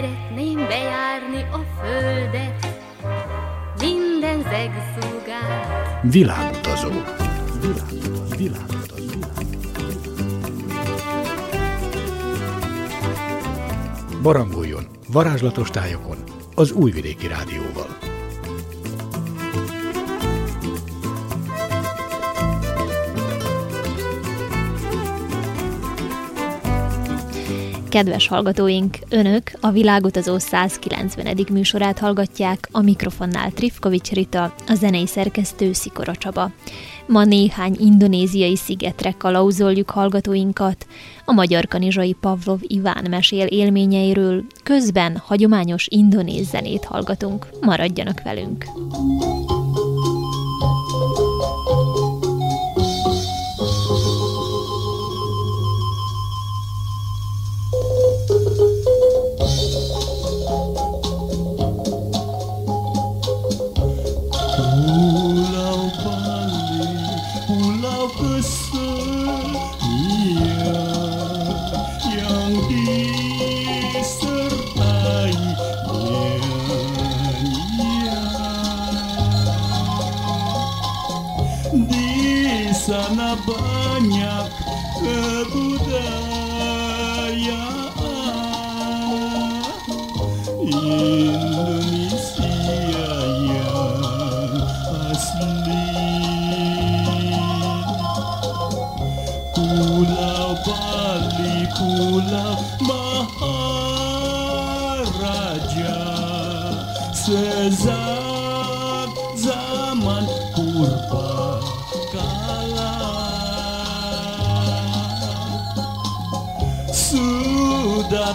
Szeretném 0.00 0.56
bejárni 0.56 1.42
a 1.52 1.80
földet, 1.80 2.66
minden 3.80 4.42
zegszúgát. 4.42 6.02
Világutazó. 6.02 6.88
Világutazó. 7.60 8.36
Világutazó. 8.36 9.18
Barangoljon 14.22 14.86
varázslatos 15.08 15.70
tájokon 15.70 16.16
az 16.54 16.72
Újvidéki 16.72 17.26
Rádióval. 17.26 18.09
Kedves 27.90 28.28
hallgatóink, 28.28 28.98
Önök 29.08 29.52
a 29.60 29.70
Világutazó 29.70 30.38
190. 30.38 31.46
műsorát 31.52 31.98
hallgatják, 31.98 32.68
a 32.72 32.80
mikrofonnál 32.80 33.50
Trifkovics 33.50 34.10
Rita, 34.10 34.54
a 34.66 34.74
zenei 34.74 35.06
szerkesztő 35.06 35.72
Szikora 35.72 36.14
Csaba. 36.14 36.50
Ma 37.06 37.24
néhány 37.24 37.76
indonéziai 37.78 38.56
szigetre 38.56 39.14
kalauzoljuk 39.18 39.90
hallgatóinkat, 39.90 40.86
a 41.24 41.32
magyar 41.32 41.66
kanizsai 41.68 42.16
Pavlov 42.20 42.58
Iván 42.62 43.06
mesél 43.10 43.46
élményeiről, 43.46 44.44
közben 44.62 45.16
hagyományos 45.16 45.86
indonéz 45.88 46.48
zenét 46.48 46.84
hallgatunk. 46.84 47.46
Maradjanak 47.60 48.22
velünk! 48.22 48.64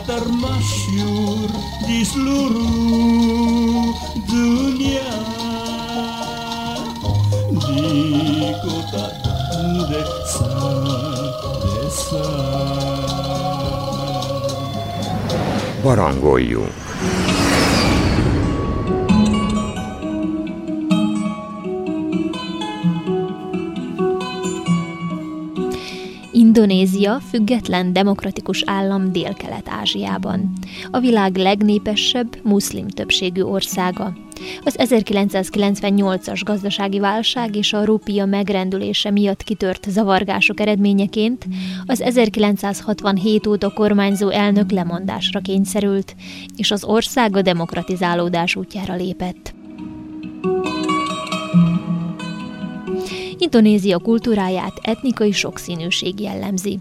Termasyur 0.05 1.49
di 1.89 2.05
seluruh 2.05 3.89
dunia 4.29 5.13
di 7.49 7.89
kota 8.61 9.05
desa 9.89 10.53
desa! 11.65 12.27
Indonézia 26.55 27.19
független 27.29 27.93
demokratikus 27.93 28.63
állam 28.65 29.11
Dél-Kelet-Ázsiában. 29.11 30.53
A 30.91 30.99
világ 30.99 31.35
legnépesebb, 31.35 32.37
muszlim 32.43 32.87
többségű 32.87 33.41
országa. 33.41 34.17
Az 34.63 34.75
1998-as 34.77 36.41
gazdasági 36.45 36.99
válság 36.99 37.55
és 37.55 37.73
a 37.73 37.83
rupia 37.83 38.25
megrendülése 38.25 39.11
miatt 39.11 39.43
kitört 39.43 39.85
zavargások 39.89 40.59
eredményeként 40.59 41.45
az 41.85 42.01
1967 42.01 43.47
óta 43.47 43.73
kormányzó 43.73 44.29
elnök 44.29 44.71
lemondásra 44.71 45.39
kényszerült, 45.39 46.15
és 46.55 46.71
az 46.71 46.83
ország 46.83 47.35
a 47.35 47.41
demokratizálódás 47.41 48.55
útjára 48.55 48.95
lépett. 48.95 49.54
Indonézia 53.45 53.97
kultúráját 53.97 54.79
etnikai 54.81 55.31
sokszínűség 55.31 56.19
jellemzi. 56.19 56.79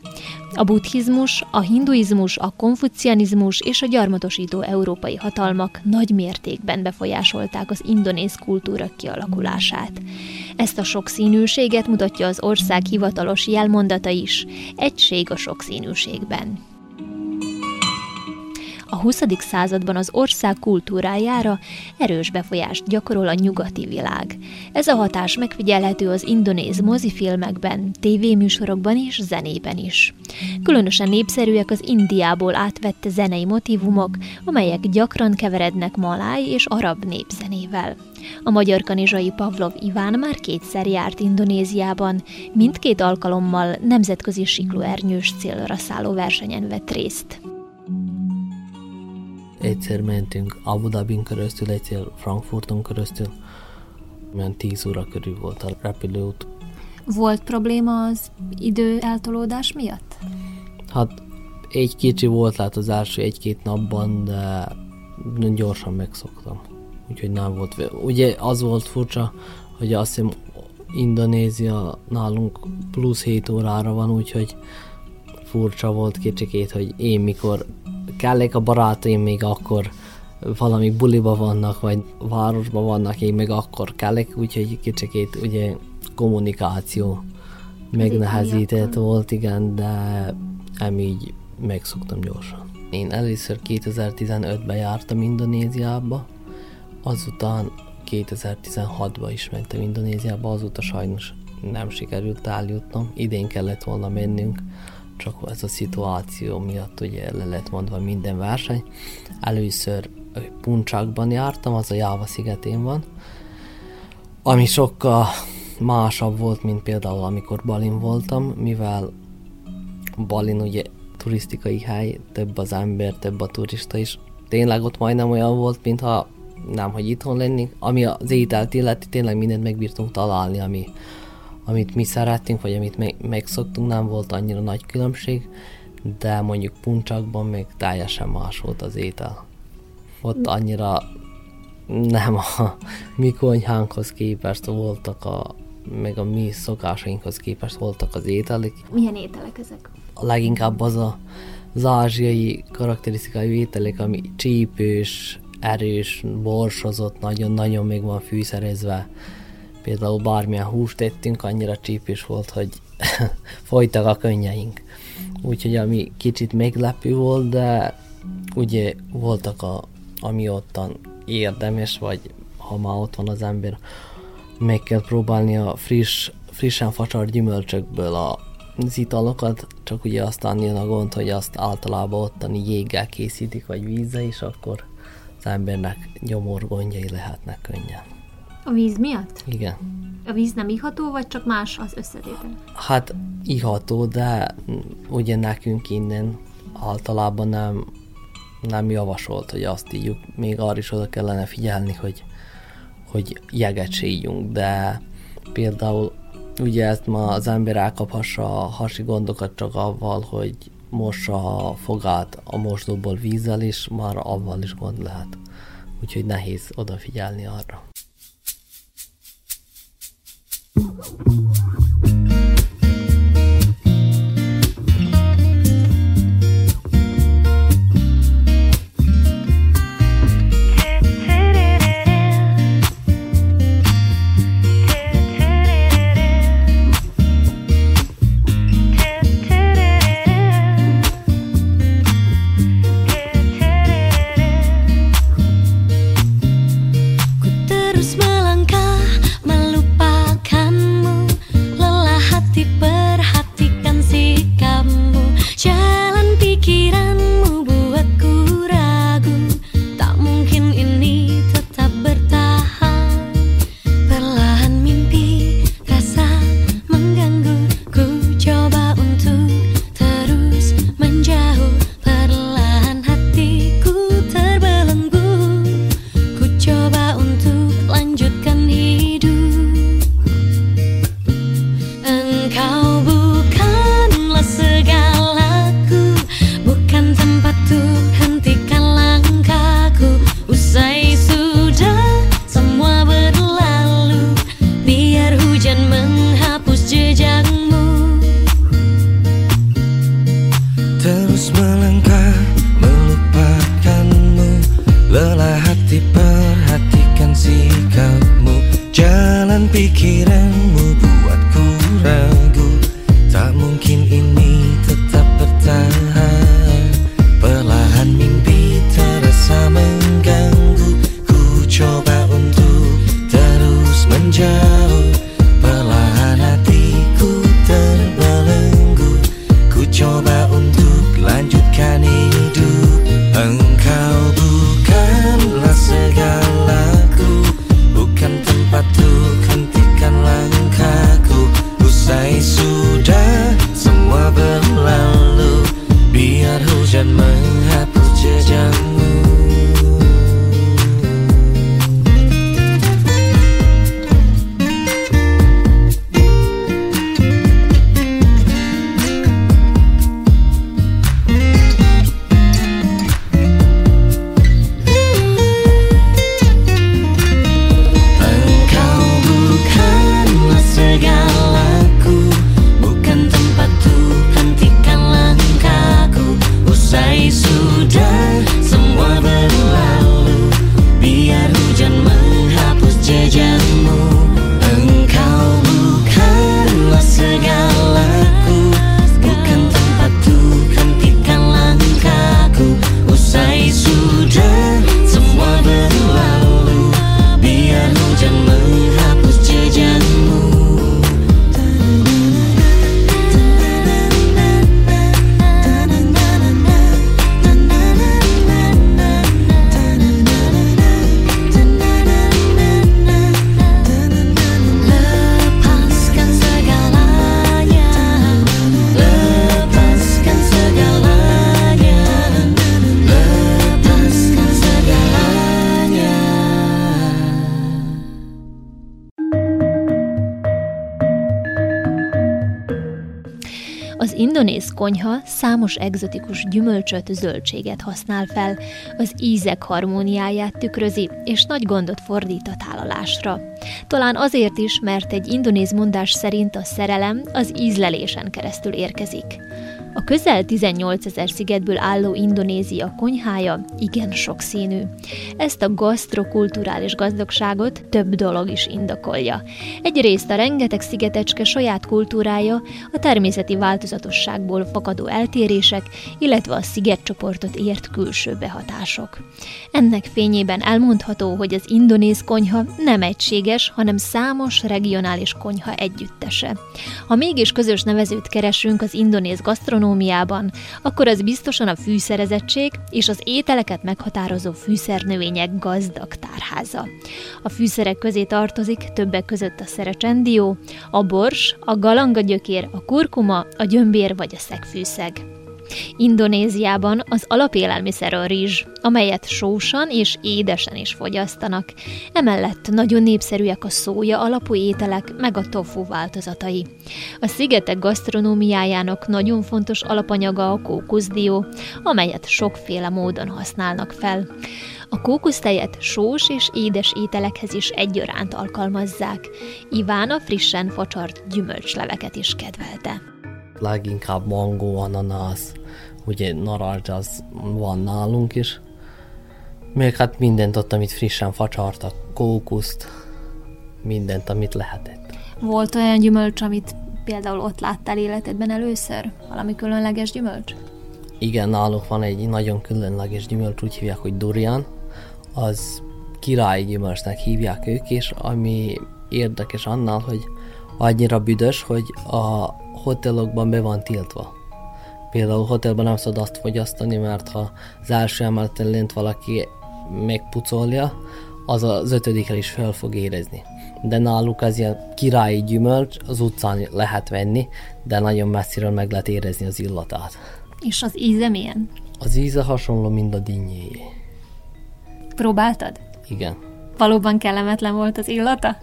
A 0.54 0.64
buddhizmus, 0.64 1.44
a 1.50 1.60
hinduizmus, 1.60 2.36
a 2.38 2.54
konfucianizmus 2.56 3.60
és 3.60 3.82
a 3.82 3.86
gyarmatosító 3.86 4.60
európai 4.60 5.16
hatalmak 5.16 5.80
nagy 5.82 6.10
mértékben 6.10 6.82
befolyásolták 6.82 7.70
az 7.70 7.82
indonéz 7.86 8.34
kultúra 8.34 8.86
kialakulását. 8.96 9.92
Ezt 10.56 10.78
a 10.78 10.84
sokszínűséget 10.84 11.86
mutatja 11.86 12.26
az 12.26 12.42
ország 12.42 12.86
hivatalos 12.86 13.46
jelmondata 13.46 14.08
is, 14.08 14.46
egység 14.76 15.30
a 15.30 15.36
sokszínűségben 15.36 16.58
a 18.88 18.96
20. 18.96 19.22
században 19.38 19.96
az 19.96 20.08
ország 20.12 20.56
kultúrájára 20.58 21.58
erős 21.96 22.30
befolyást 22.30 22.88
gyakorol 22.88 23.28
a 23.28 23.34
nyugati 23.34 23.86
világ. 23.86 24.38
Ez 24.72 24.86
a 24.86 24.94
hatás 24.94 25.36
megfigyelhető 25.36 26.08
az 26.08 26.26
indonéz 26.26 26.80
mozifilmekben, 26.80 27.92
tévéműsorokban 28.00 28.96
és 28.96 29.20
zenében 29.22 29.76
is. 29.76 30.14
Különösen 30.62 31.08
népszerűek 31.08 31.70
az 31.70 31.82
Indiából 31.86 32.54
átvett 32.54 33.06
zenei 33.08 33.44
motivumok, 33.44 34.16
amelyek 34.44 34.80
gyakran 34.80 35.34
keverednek 35.34 35.96
maláj 35.96 36.42
és 36.42 36.66
arab 36.66 37.04
népzenével. 37.04 37.96
A 38.42 38.50
magyar 38.50 38.82
kanizsai 38.82 39.32
Pavlov 39.36 39.72
Iván 39.78 40.18
már 40.18 40.34
kétszer 40.34 40.86
járt 40.86 41.20
Indonéziában, 41.20 42.22
mindkét 42.52 43.00
alkalommal 43.00 43.76
nemzetközi 43.86 44.44
siklóernyős 44.44 45.32
célra 45.38 45.76
szálló 45.76 46.12
versenyen 46.12 46.68
vett 46.68 46.90
részt 46.90 47.43
egyszer 49.64 50.00
mentünk 50.00 50.56
Abu 50.62 50.88
Dhabin 50.88 51.24
keresztül, 51.24 51.70
egyszer 51.70 52.04
Frankfurton 52.16 52.82
keresztül, 52.82 53.26
mert 54.34 54.56
10 54.56 54.86
óra 54.86 55.04
körül 55.04 55.38
volt 55.40 55.62
a 55.62 55.76
repülőút. 55.82 56.46
Volt 57.06 57.42
probléma 57.42 58.04
az 58.04 58.30
idő 58.58 58.98
eltolódás 59.00 59.72
miatt? 59.72 60.16
Hát 60.88 61.22
egy 61.70 61.96
kicsi 61.96 62.26
volt 62.26 62.56
lát 62.56 62.76
az 62.76 62.88
első 62.88 63.22
egy-két 63.22 63.62
napban, 63.62 64.24
de 64.24 64.68
gyorsan 65.54 65.94
megszoktam. 65.94 66.60
Úgyhogy 67.10 67.30
nem 67.30 67.54
volt. 67.54 67.90
Ugye 68.02 68.34
az 68.38 68.60
volt 68.60 68.82
furcsa, 68.82 69.32
hogy 69.78 69.92
azt 69.92 70.14
hiszem 70.14 70.30
Indonézia 70.94 71.98
nálunk 72.08 72.58
plusz 72.90 73.22
7 73.22 73.48
órára 73.48 73.92
van, 73.92 74.10
úgyhogy 74.10 74.56
furcsa 75.44 75.92
volt 75.92 76.18
kicsikét, 76.18 76.70
hogy 76.70 76.94
én 76.96 77.20
mikor 77.20 77.66
kellék 78.16 78.54
a 78.54 78.60
barátaim 78.60 79.20
még 79.20 79.44
akkor 79.44 79.90
valami 80.58 80.90
buliba 80.90 81.36
vannak, 81.36 81.80
vagy 81.80 82.02
városban 82.18 82.84
vannak, 82.84 83.20
én 83.20 83.34
még 83.34 83.50
akkor 83.50 83.94
kellék, 83.94 84.36
úgyhogy 84.36 84.80
kicsikét 84.80 85.38
ugye 85.42 85.76
kommunikáció 86.14 87.24
megnehezített 87.90 88.94
volt, 88.94 89.30
igen, 89.30 89.74
de 89.74 90.34
így 90.98 91.34
megszoktam 91.60 92.20
gyorsan. 92.20 92.70
Én 92.90 93.12
először 93.12 93.58
2015-ben 93.68 94.76
jártam 94.76 95.22
Indonéziába, 95.22 96.26
azután 97.02 97.70
2016-ban 98.10 99.30
is 99.32 99.50
mentem 99.50 99.80
Indonéziába, 99.80 100.52
azóta 100.52 100.82
sajnos 100.82 101.34
nem 101.72 101.90
sikerült 101.90 102.46
eljutnom, 102.46 103.10
idén 103.14 103.46
kellett 103.46 103.84
volna 103.84 104.08
mennünk, 104.08 104.58
csak 105.16 105.34
ez 105.46 105.62
a 105.62 105.68
szituáció 105.68 106.58
miatt 106.58 107.00
ugye 107.00 107.32
le 107.32 107.44
lett 107.44 107.70
mondva 107.70 107.98
minden 107.98 108.38
verseny. 108.38 108.82
Először 109.40 110.10
Puncsakban 110.60 111.30
jártam, 111.30 111.74
az 111.74 111.90
a 111.90 111.94
Jáva 111.94 112.26
szigetén 112.26 112.82
van, 112.82 113.04
ami 114.42 114.66
sokkal 114.66 115.26
másabb 115.78 116.38
volt, 116.38 116.62
mint 116.62 116.82
például 116.82 117.22
amikor 117.22 117.62
Balin 117.64 117.98
voltam, 117.98 118.44
mivel 118.44 119.12
Balin 120.26 120.60
ugye 120.60 120.82
turisztikai 121.16 121.80
hely, 121.80 122.20
több 122.32 122.58
az 122.58 122.72
ember, 122.72 123.14
több 123.14 123.40
a 123.40 123.46
turista 123.46 123.98
is, 123.98 124.18
tényleg 124.48 124.82
ott 124.82 124.98
majdnem 124.98 125.30
olyan 125.30 125.56
volt, 125.56 125.78
mintha 125.82 126.26
nem, 126.72 126.92
hogy 126.92 127.08
itthon 127.08 127.36
lennénk. 127.36 127.74
Ami 127.78 128.04
az 128.04 128.30
ételt 128.30 128.74
illeti, 128.74 129.08
tényleg 129.08 129.36
mindent 129.36 129.62
megbírtunk 129.62 130.10
találni, 130.10 130.60
ami, 130.60 130.84
amit 131.64 131.94
mi 131.94 132.04
szerettünk, 132.04 132.60
vagy 132.60 132.74
amit 132.74 132.98
me- 132.98 133.28
megszoktunk, 133.28 133.88
nem 133.88 134.06
volt 134.06 134.32
annyira 134.32 134.60
nagy 134.60 134.86
különbség, 134.86 135.48
de 136.18 136.40
mondjuk 136.40 136.72
puncsakban 136.80 137.46
még 137.46 137.66
teljesen 137.76 138.28
más 138.28 138.58
volt 138.58 138.82
az 138.82 138.96
étel. 138.96 139.44
Ott 140.20 140.46
annyira 140.46 141.02
nem 141.86 142.34
a 142.34 142.44
mi 143.16 143.32
konyhánkhoz 143.32 144.12
képest 144.12 144.64
voltak 144.64 145.24
a, 145.24 145.54
meg 146.02 146.18
a 146.18 146.24
mi 146.24 146.50
szokásainkhoz 146.50 147.36
képest 147.36 147.76
voltak 147.76 148.14
az 148.14 148.26
ételek. 148.26 148.72
Milyen 148.92 149.14
ételek 149.14 149.58
ezek? 149.58 149.90
A 150.14 150.24
leginkább 150.24 150.80
az 150.80 150.96
a, 150.96 151.18
az 151.74 151.84
ázsiai 151.84 152.64
karakterisztikai 152.72 153.58
ételek, 153.58 154.00
ami 154.00 154.20
csípős, 154.36 155.40
erős, 155.60 156.24
borsozott, 156.42 157.20
nagyon-nagyon 157.20 157.86
még 157.86 158.02
van 158.02 158.20
fűszerezve. 158.20 159.08
Például 159.84 160.18
bármilyen 160.18 160.64
húst 160.64 160.96
tettünk, 160.96 161.42
annyira 161.42 161.76
csípős 161.76 162.26
volt, 162.26 162.50
hogy 162.50 162.68
folytak 163.70 164.06
a 164.06 164.16
könnyeink. 164.16 164.82
Úgyhogy 165.42 165.76
ami 165.76 166.12
kicsit 166.16 166.52
meglepő 166.52 167.14
volt, 167.14 167.48
de 167.48 167.98
ugye 168.54 168.94
voltak 169.12 169.62
a, 169.62 169.84
ami 170.20 170.48
ottan 170.48 170.96
érdemes, 171.24 171.98
vagy 171.98 172.20
ha 172.56 172.76
már 172.76 172.96
ott 172.96 173.14
van 173.14 173.28
az 173.28 173.42
ember, 173.42 173.78
meg 174.58 174.78
kell 174.78 175.00
próbálni 175.00 175.56
a 175.56 175.76
friss, 175.76 176.30
frissen 176.50 176.90
facsart 176.90 177.30
gyümölcsökből 177.30 178.14
a 178.14 178.38
az 178.76 178.98
italokat, 178.98 179.66
csak 179.82 180.04
ugye 180.04 180.22
aztán 180.22 180.58
jön 180.58 180.76
a 180.76 180.86
gond, 180.86 181.14
hogy 181.14 181.28
azt 181.30 181.56
általában 181.56 182.20
ottani 182.20 182.70
jéggel 182.70 183.06
készítik, 183.06 183.66
vagy 183.66 183.84
vízzel, 183.84 184.22
és 184.22 184.42
akkor 184.42 184.84
az 185.38 185.46
embernek 185.46 186.10
nyomorgondjai 186.20 187.08
lehetnek 187.08 187.58
könnyen. 187.62 188.13
A 188.64 188.70
víz 188.70 188.98
miatt? 188.98 189.44
Igen. 189.46 189.76
A 190.26 190.32
víz 190.32 190.52
nem 190.52 190.68
iható, 190.68 191.10
vagy 191.10 191.26
csak 191.26 191.46
más 191.46 191.78
az 191.78 191.92
összetétel? 191.96 192.54
Hát 192.74 193.14
iható, 193.42 194.06
de 194.06 194.54
ugye 195.08 195.36
nekünk 195.36 195.90
innen 195.90 196.38
általában 196.80 197.48
nem, 197.48 197.86
nem 198.60 198.90
javasolt, 198.90 199.50
hogy 199.50 199.64
azt 199.64 199.92
ígyjuk. 199.92 200.18
Még 200.36 200.60
arra 200.60 200.78
is 200.78 200.92
oda 200.92 201.08
kellene 201.08 201.46
figyelni, 201.46 201.92
hogy, 201.92 202.24
hogy 203.10 203.40
jeget 203.50 203.92
se 203.92 204.06
ígyunk, 204.06 204.52
de 204.52 205.02
például 205.52 206.12
ugye 206.60 206.86
ezt 206.86 207.06
ma 207.06 207.26
az 207.26 207.46
ember 207.46 207.76
elkaphassa 207.76 208.62
a 208.62 208.66
hasi 208.66 209.02
gondokat 209.02 209.56
csak 209.56 209.74
avval, 209.74 210.20
hogy 210.20 210.56
mossa 210.90 211.68
a 211.68 211.74
fogát 211.74 212.40
a 212.44 212.56
mosdóból 212.56 213.14
vízzel, 213.14 213.60
és 213.60 213.88
már 213.88 214.16
avval 214.16 214.62
is 214.62 214.74
gond 214.74 215.02
lehet. 215.02 215.38
Úgyhogy 216.00 216.24
nehéz 216.24 216.70
odafigyelni 216.74 217.46
arra. 217.46 217.82
Thank 221.04 221.28
you. 221.28 221.43
Konyha 434.74 435.16
számos 435.24 435.74
egzotikus 435.74 436.44
gyümölcsöt, 436.50 437.14
zöldséget 437.14 437.80
használ 437.80 438.26
fel, 438.26 438.58
az 438.96 439.12
ízek 439.18 439.62
harmóniáját 439.62 440.58
tükrözi, 440.58 441.10
és 441.24 441.44
nagy 441.44 441.62
gondot 441.62 442.00
fordít 442.00 442.48
a 442.48 442.64
tálalásra. 442.68 443.40
Talán 443.86 444.16
azért 444.16 444.58
is, 444.58 444.80
mert 444.82 445.12
egy 445.12 445.26
indonéz 445.26 445.72
mondás 445.72 446.12
szerint 446.12 446.56
a 446.56 446.64
szerelem 446.64 447.22
az 447.32 447.52
ízlelésen 447.58 448.30
keresztül 448.30 448.72
érkezik. 448.72 449.24
A 449.96 450.04
közel 450.04 450.44
18 450.44 451.06
ezer 451.06 451.30
szigetből 451.30 451.78
álló 451.78 452.14
Indonézia 452.14 452.94
konyhája 452.96 453.64
igen 453.78 454.10
sokszínű. 454.10 454.80
Ezt 455.36 455.62
a 455.62 455.74
gasztrokulturális 455.74 456.94
gazdagságot 456.94 457.84
több 457.88 458.14
dolog 458.14 458.50
is 458.50 458.66
indokolja. 458.66 459.42
Egyrészt 459.82 460.30
a 460.30 460.34
rengeteg 460.34 460.80
szigetecske 460.80 461.44
saját 461.44 461.86
kultúrája, 461.86 462.62
a 462.92 462.98
természeti 462.98 463.56
változatosságból 463.56 464.64
fakadó 464.64 465.06
eltérések, 465.06 465.82
illetve 466.18 466.54
a 466.54 466.62
szigetcsoportot 466.62 467.56
ért 467.56 467.90
külső 467.90 468.36
behatások. 468.40 469.18
Ennek 469.72 470.04
fényében 470.12 470.62
elmondható, 470.62 471.34
hogy 471.34 471.54
az 471.54 471.62
indonéz 471.66 472.24
konyha 472.24 472.64
nem 472.84 473.02
egységes, 473.02 473.72
hanem 473.74 473.96
számos 473.96 474.62
regionális 474.62 475.32
konyha 475.32 475.74
együttese. 475.74 476.56
Ha 477.06 477.14
mégis 477.14 477.52
közös 477.52 477.82
nevezőt 477.82 478.28
keresünk 478.28 478.82
az 478.82 478.94
indonéz 478.94 479.40
gasztronómiában, 479.40 479.82
gasztronómiában, 479.84 480.50
akkor 480.82 481.08
az 481.08 481.22
biztosan 481.22 481.68
a 481.68 481.76
fűszerezettség 481.76 482.72
és 482.90 483.08
az 483.08 483.20
ételeket 483.24 483.82
meghatározó 483.82 484.52
fűszernövények 484.52 485.58
gazdag 485.58 486.14
tárháza. 486.14 486.86
A 487.42 487.48
fűszerek 487.48 487.98
közé 487.98 488.24
tartozik 488.24 488.78
többek 488.78 489.24
között 489.24 489.60
a 489.60 489.66
szerecsendió, 489.66 490.56
a 490.90 491.02
bors, 491.02 491.56
a 491.60 491.76
galangagyökér, 491.78 492.68
a 492.72 492.84
kurkuma, 492.84 493.46
a 493.56 493.64
gyömbér 493.64 494.16
vagy 494.16 494.34
a 494.34 494.38
szegfűszeg. 494.38 495.43
Indonéziában 495.96 497.02
az 497.08 497.24
alapélelmiszer 497.28 498.14
a 498.14 498.26
rizs, 498.26 498.64
amelyet 498.82 499.28
sósan 499.28 499.90
és 499.90 500.16
édesen 500.22 500.76
is 500.76 500.94
fogyasztanak. 500.94 501.72
Emellett 502.12 502.70
nagyon 502.70 503.02
népszerűek 503.02 503.64
a 503.64 503.70
szója 503.70 504.20
alapú 504.20 504.54
ételek, 504.54 505.12
meg 505.18 505.36
a 505.36 505.48
tofu 505.48 505.86
változatai. 505.86 506.66
A 507.20 507.26
szigetek 507.26 507.78
gasztronómiájának 507.78 509.06
nagyon 509.06 509.42
fontos 509.42 509.82
alapanyaga 509.82 510.52
a 510.52 510.60
kókuszdió, 510.62 511.46
amelyet 511.82 512.28
sokféle 512.28 512.88
módon 512.88 513.28
használnak 513.28 513.92
fel. 513.92 514.26
A 514.88 515.00
kókusztejet 515.00 515.76
sós 515.80 516.28
és 516.28 516.50
édes 516.54 516.92
ételekhez 516.96 517.54
is 517.54 517.68
egyaránt 517.68 518.34
alkalmazzák. 518.34 519.28
Iván 519.70 520.10
a 520.10 520.20
frissen 520.20 520.68
facsart 520.68 521.22
gyümölcsleveket 521.28 522.16
is 522.16 522.34
kedvelte 522.34 523.13
leginkább 523.58 524.26
mangó, 524.26 524.80
ananász, 524.80 525.52
ugye 526.04 526.34
narancs 526.34 526.88
az 526.88 527.24
van 527.32 527.78
nálunk 527.78 528.34
is. 528.34 528.60
Még 529.72 529.96
hát 529.96 530.18
mindent 530.18 530.56
ott, 530.56 530.72
amit 530.72 530.92
frissen 530.92 531.32
facsartak, 531.32 531.92
kókuszt, 532.14 532.86
mindent, 533.82 534.28
amit 534.28 534.54
lehetett. 534.54 535.16
Volt 535.40 535.74
olyan 535.74 535.98
gyümölcs, 535.98 536.42
amit 536.42 536.74
például 537.04 537.40
ott 537.40 537.60
láttál 537.60 537.98
életedben 537.98 538.50
először? 538.50 539.10
Valami 539.28 539.54
különleges 539.54 540.10
gyümölcs? 540.10 540.54
Igen, 541.18 541.48
nálunk 541.48 541.88
van 541.88 542.02
egy 542.02 542.28
nagyon 542.28 542.60
különleges 542.60 543.26
gyümölcs, 543.26 543.62
úgy 543.62 543.74
hívják, 543.74 543.96
hogy 543.96 544.16
durian. 544.16 544.66
Az 545.34 545.82
királyi 546.20 546.64
gyümölcsnek 546.64 547.18
hívják 547.18 547.66
ők 547.66 547.90
is, 547.90 548.10
ami 548.10 548.80
érdekes 549.08 549.66
annál, 549.66 549.98
hogy 549.98 550.20
annyira 550.78 551.20
büdös, 551.20 551.62
hogy 551.62 551.84
a 552.10 552.48
hotelokban 552.84 553.50
be 553.50 553.60
van 553.60 553.82
tiltva. 553.82 554.32
Például 555.10 555.46
hotelben 555.46 555.84
nem 555.84 555.96
szabad 555.96 556.22
azt 556.22 556.38
fogyasztani, 556.38 556.96
mert 556.96 557.28
ha 557.28 557.50
az 557.82 557.90
első 557.90 558.24
emeleten 558.24 558.66
lent 558.66 558.92
valaki 558.92 559.48
megpucolja, 560.06 560.92
az 561.46 561.62
az 561.62 561.92
ötödikre 561.92 562.36
is 562.36 562.50
fel 562.50 562.72
fog 562.72 562.94
érezni. 562.94 563.42
De 563.82 563.98
náluk 563.98 564.40
az 564.40 564.58
ilyen 564.58 564.92
királyi 564.96 565.42
gyümölcs, 565.42 565.96
az 566.06 566.20
utcán 566.20 566.68
lehet 566.72 567.08
venni, 567.08 567.48
de 567.82 567.98
nagyon 567.98 568.28
messziről 568.28 568.70
meg 568.70 568.90
lehet 568.90 569.08
érezni 569.08 569.46
az 569.46 569.60
illatát. 569.60 570.18
És 570.60 570.82
az 570.82 571.00
íze 571.00 571.28
milyen? 571.28 571.68
Az 571.98 572.16
íze 572.16 572.42
hasonló, 572.42 572.88
mint 572.88 573.14
a 573.14 573.18
dinnyéjé. 573.18 573.82
Próbáltad? 575.16 575.80
Igen. 576.08 576.36
Valóban 576.78 577.18
kellemetlen 577.18 577.74
volt 577.74 577.98
az 577.98 578.08
illata? 578.08 578.56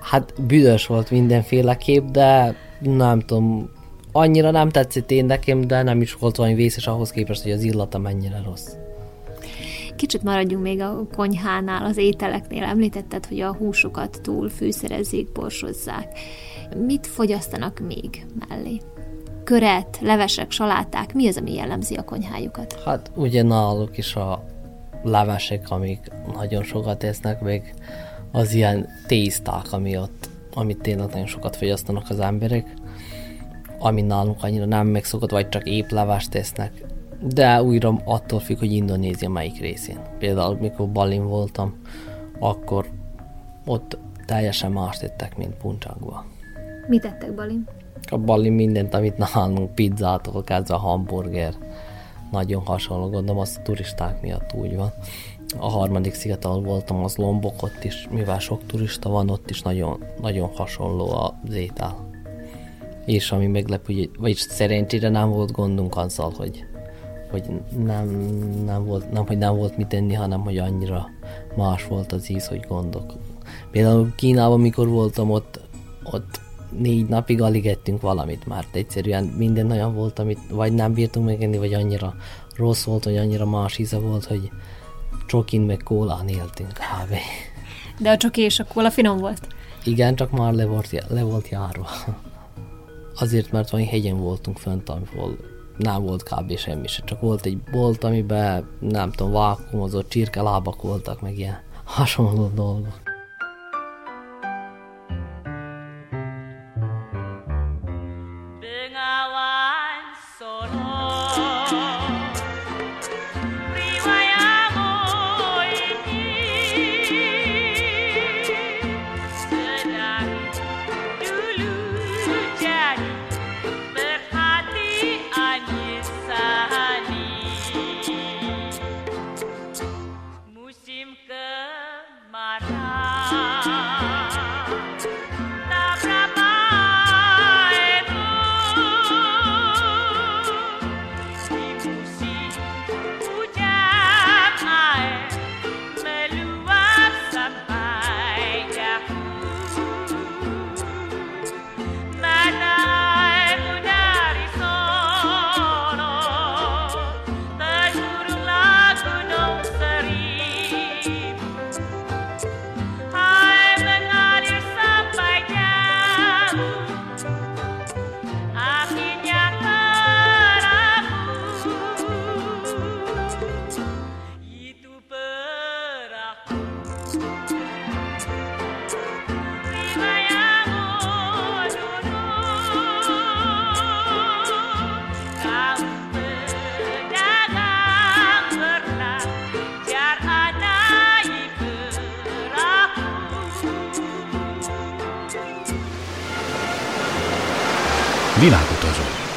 Hát 0.00 0.42
büdös 0.42 0.86
volt 0.86 1.10
mindenféleképp, 1.10 2.06
de 2.06 2.56
nem 2.80 3.20
tudom, 3.20 3.70
annyira 4.12 4.50
nem 4.50 4.68
tetszett 4.68 5.10
én 5.10 5.24
nekem, 5.24 5.66
de 5.66 5.82
nem 5.82 6.00
is 6.00 6.14
volt 6.14 6.38
olyan 6.38 6.54
vészes 6.54 6.86
ahhoz 6.86 7.10
képest, 7.10 7.42
hogy 7.42 7.52
az 7.52 7.62
illata 7.62 7.98
mennyire 7.98 8.42
rossz. 8.44 8.68
Kicsit 9.96 10.22
maradjunk 10.22 10.62
még 10.62 10.80
a 10.80 11.06
konyhánál, 11.16 11.84
az 11.84 11.96
ételeknél. 11.96 12.62
Említetted, 12.62 13.26
hogy 13.26 13.40
a 13.40 13.54
húsokat 13.54 14.20
túl 14.22 14.48
fűszerezzék, 14.48 15.32
borsozzák. 15.32 16.18
Mit 16.86 17.06
fogyasztanak 17.06 17.78
még 17.86 18.26
mellé? 18.48 18.80
Köret, 19.44 19.98
levesek, 20.00 20.50
saláták, 20.50 21.14
mi 21.14 21.28
az, 21.28 21.36
ami 21.36 21.54
jellemzi 21.54 21.94
a 21.94 22.04
konyhájukat? 22.04 22.82
Hát 22.84 23.10
ugye 23.14 23.42
náluk 23.42 23.98
is 23.98 24.14
a 24.14 24.44
levesek, 25.02 25.70
amik 25.70 25.98
nagyon 26.36 26.62
sokat 26.62 27.04
esznek, 27.04 27.40
még 27.40 27.74
az 28.32 28.52
ilyen 28.52 28.88
tészták, 29.06 29.72
ami 29.72 29.96
ott 29.98 30.28
amit 30.56 30.80
tényleg 30.80 31.08
nagyon 31.08 31.26
sokat 31.26 31.56
fogyasztanak 31.56 32.04
az 32.08 32.20
emberek, 32.20 32.74
ami 33.78 34.02
nálunk 34.02 34.42
annyira 34.42 34.64
nem 34.64 34.86
megszokott, 34.86 35.30
vagy 35.30 35.48
csak 35.48 35.68
épp 35.68 35.90
levást 35.90 36.30
tesznek. 36.30 36.84
De 37.20 37.62
újra 37.62 38.00
attól 38.04 38.40
függ, 38.40 38.58
hogy 38.58 38.72
Indonézia 38.72 39.28
melyik 39.28 39.60
részén. 39.60 39.98
Például, 40.18 40.56
mikor 40.60 40.88
Balin 40.88 41.26
voltam, 41.26 41.74
akkor 42.38 42.86
ott 43.66 43.98
teljesen 44.26 44.72
más 44.72 44.98
tettek, 44.98 45.36
mint 45.36 45.54
Puncsangba. 45.54 46.24
Mit 46.86 47.02
tettek 47.02 47.34
Balin? 47.34 47.68
A 48.10 48.18
Balin 48.18 48.52
mindent, 48.52 48.94
amit 48.94 49.32
nálunk, 49.34 49.74
pizzától 49.74 50.44
kezdve 50.44 50.74
a 50.74 50.78
hamburger, 50.78 51.54
nagyon 52.30 52.62
hasonló, 52.64 53.08
gondolom, 53.08 53.40
az 53.40 53.60
turisták 53.62 54.22
miatt 54.22 54.54
úgy 54.54 54.76
van 54.76 54.92
a 55.58 55.68
harmadik 55.68 56.14
sziget, 56.14 56.44
ahol 56.44 56.62
voltam, 56.62 57.04
az 57.04 57.16
Lombok, 57.16 57.62
ott 57.62 57.84
is, 57.84 58.08
mivel 58.10 58.38
sok 58.38 58.66
turista 58.66 59.08
van, 59.08 59.30
ott 59.30 59.50
is 59.50 59.62
nagyon, 59.62 60.04
nagyon 60.20 60.48
hasonló 60.54 61.10
az 61.10 61.54
étel. 61.54 62.08
És 63.04 63.32
ami 63.32 63.46
meglepő, 63.46 64.10
vagyis 64.18 64.40
szerencsére 64.40 65.08
nem 65.08 65.30
volt 65.30 65.52
gondunk 65.52 65.96
azzal, 65.96 66.32
hogy, 66.36 66.64
hogy 67.30 67.42
nem, 67.84 68.08
nem, 68.64 68.84
volt, 68.84 69.10
nem, 69.10 69.26
hogy 69.26 69.38
nem 69.38 69.56
volt 69.56 69.76
mit 69.76 69.94
enni, 69.94 70.14
hanem 70.14 70.40
hogy 70.40 70.58
annyira 70.58 71.06
más 71.56 71.86
volt 71.86 72.12
az 72.12 72.30
íz, 72.30 72.46
hogy 72.46 72.64
gondok. 72.68 73.12
Például 73.70 74.12
Kínában, 74.16 74.60
mikor 74.60 74.88
voltam 74.88 75.30
ott, 75.30 75.60
ott 76.04 76.40
négy 76.78 77.06
napig 77.06 77.42
alig 77.42 77.66
ettünk 77.66 78.00
valamit, 78.00 78.46
mert 78.46 78.76
egyszerűen 78.76 79.24
minden 79.24 79.70
olyan 79.70 79.94
volt, 79.94 80.18
amit 80.18 80.38
vagy 80.50 80.72
nem 80.72 80.92
bírtunk 80.92 81.26
megenni, 81.26 81.58
vagy 81.58 81.74
annyira 81.74 82.14
rossz 82.56 82.84
volt, 82.84 83.04
vagy 83.04 83.16
annyira 83.16 83.46
más 83.46 83.78
íze 83.78 83.98
volt, 83.98 84.24
hogy, 84.24 84.50
csokin 85.26 85.60
meg 85.60 85.80
kólán 85.84 86.28
éltünk 86.28 86.72
kb. 86.72 87.14
De 87.98 88.10
a 88.10 88.16
csoki 88.16 88.40
és 88.40 88.58
a 88.58 88.64
kóla 88.64 88.90
finom 88.90 89.18
volt? 89.18 89.46
Igen, 89.84 90.14
csak 90.14 90.30
már 90.30 90.52
le 90.52 90.66
volt, 90.66 91.04
le 91.08 91.22
volt 91.22 91.48
járva. 91.48 91.88
Azért, 93.18 93.52
mert 93.52 93.70
van 93.70 93.84
hegyen 93.84 94.16
voltunk 94.16 94.58
fönt, 94.58 94.88
ahol 94.88 95.36
nem 95.76 96.02
volt 96.02 96.22
kb. 96.22 96.56
semmi 96.58 96.86
se. 96.86 97.02
Csak 97.04 97.20
volt 97.20 97.46
egy 97.46 97.58
bolt, 97.58 98.04
amiben 98.04 98.68
nem 98.80 99.10
tudom, 99.10 99.32
vákumozott 99.32 100.08
csirkelábak 100.08 100.82
voltak, 100.82 101.20
meg 101.20 101.38
ilyen 101.38 101.62
hasonló 101.84 102.50
dolgok. 102.54 103.05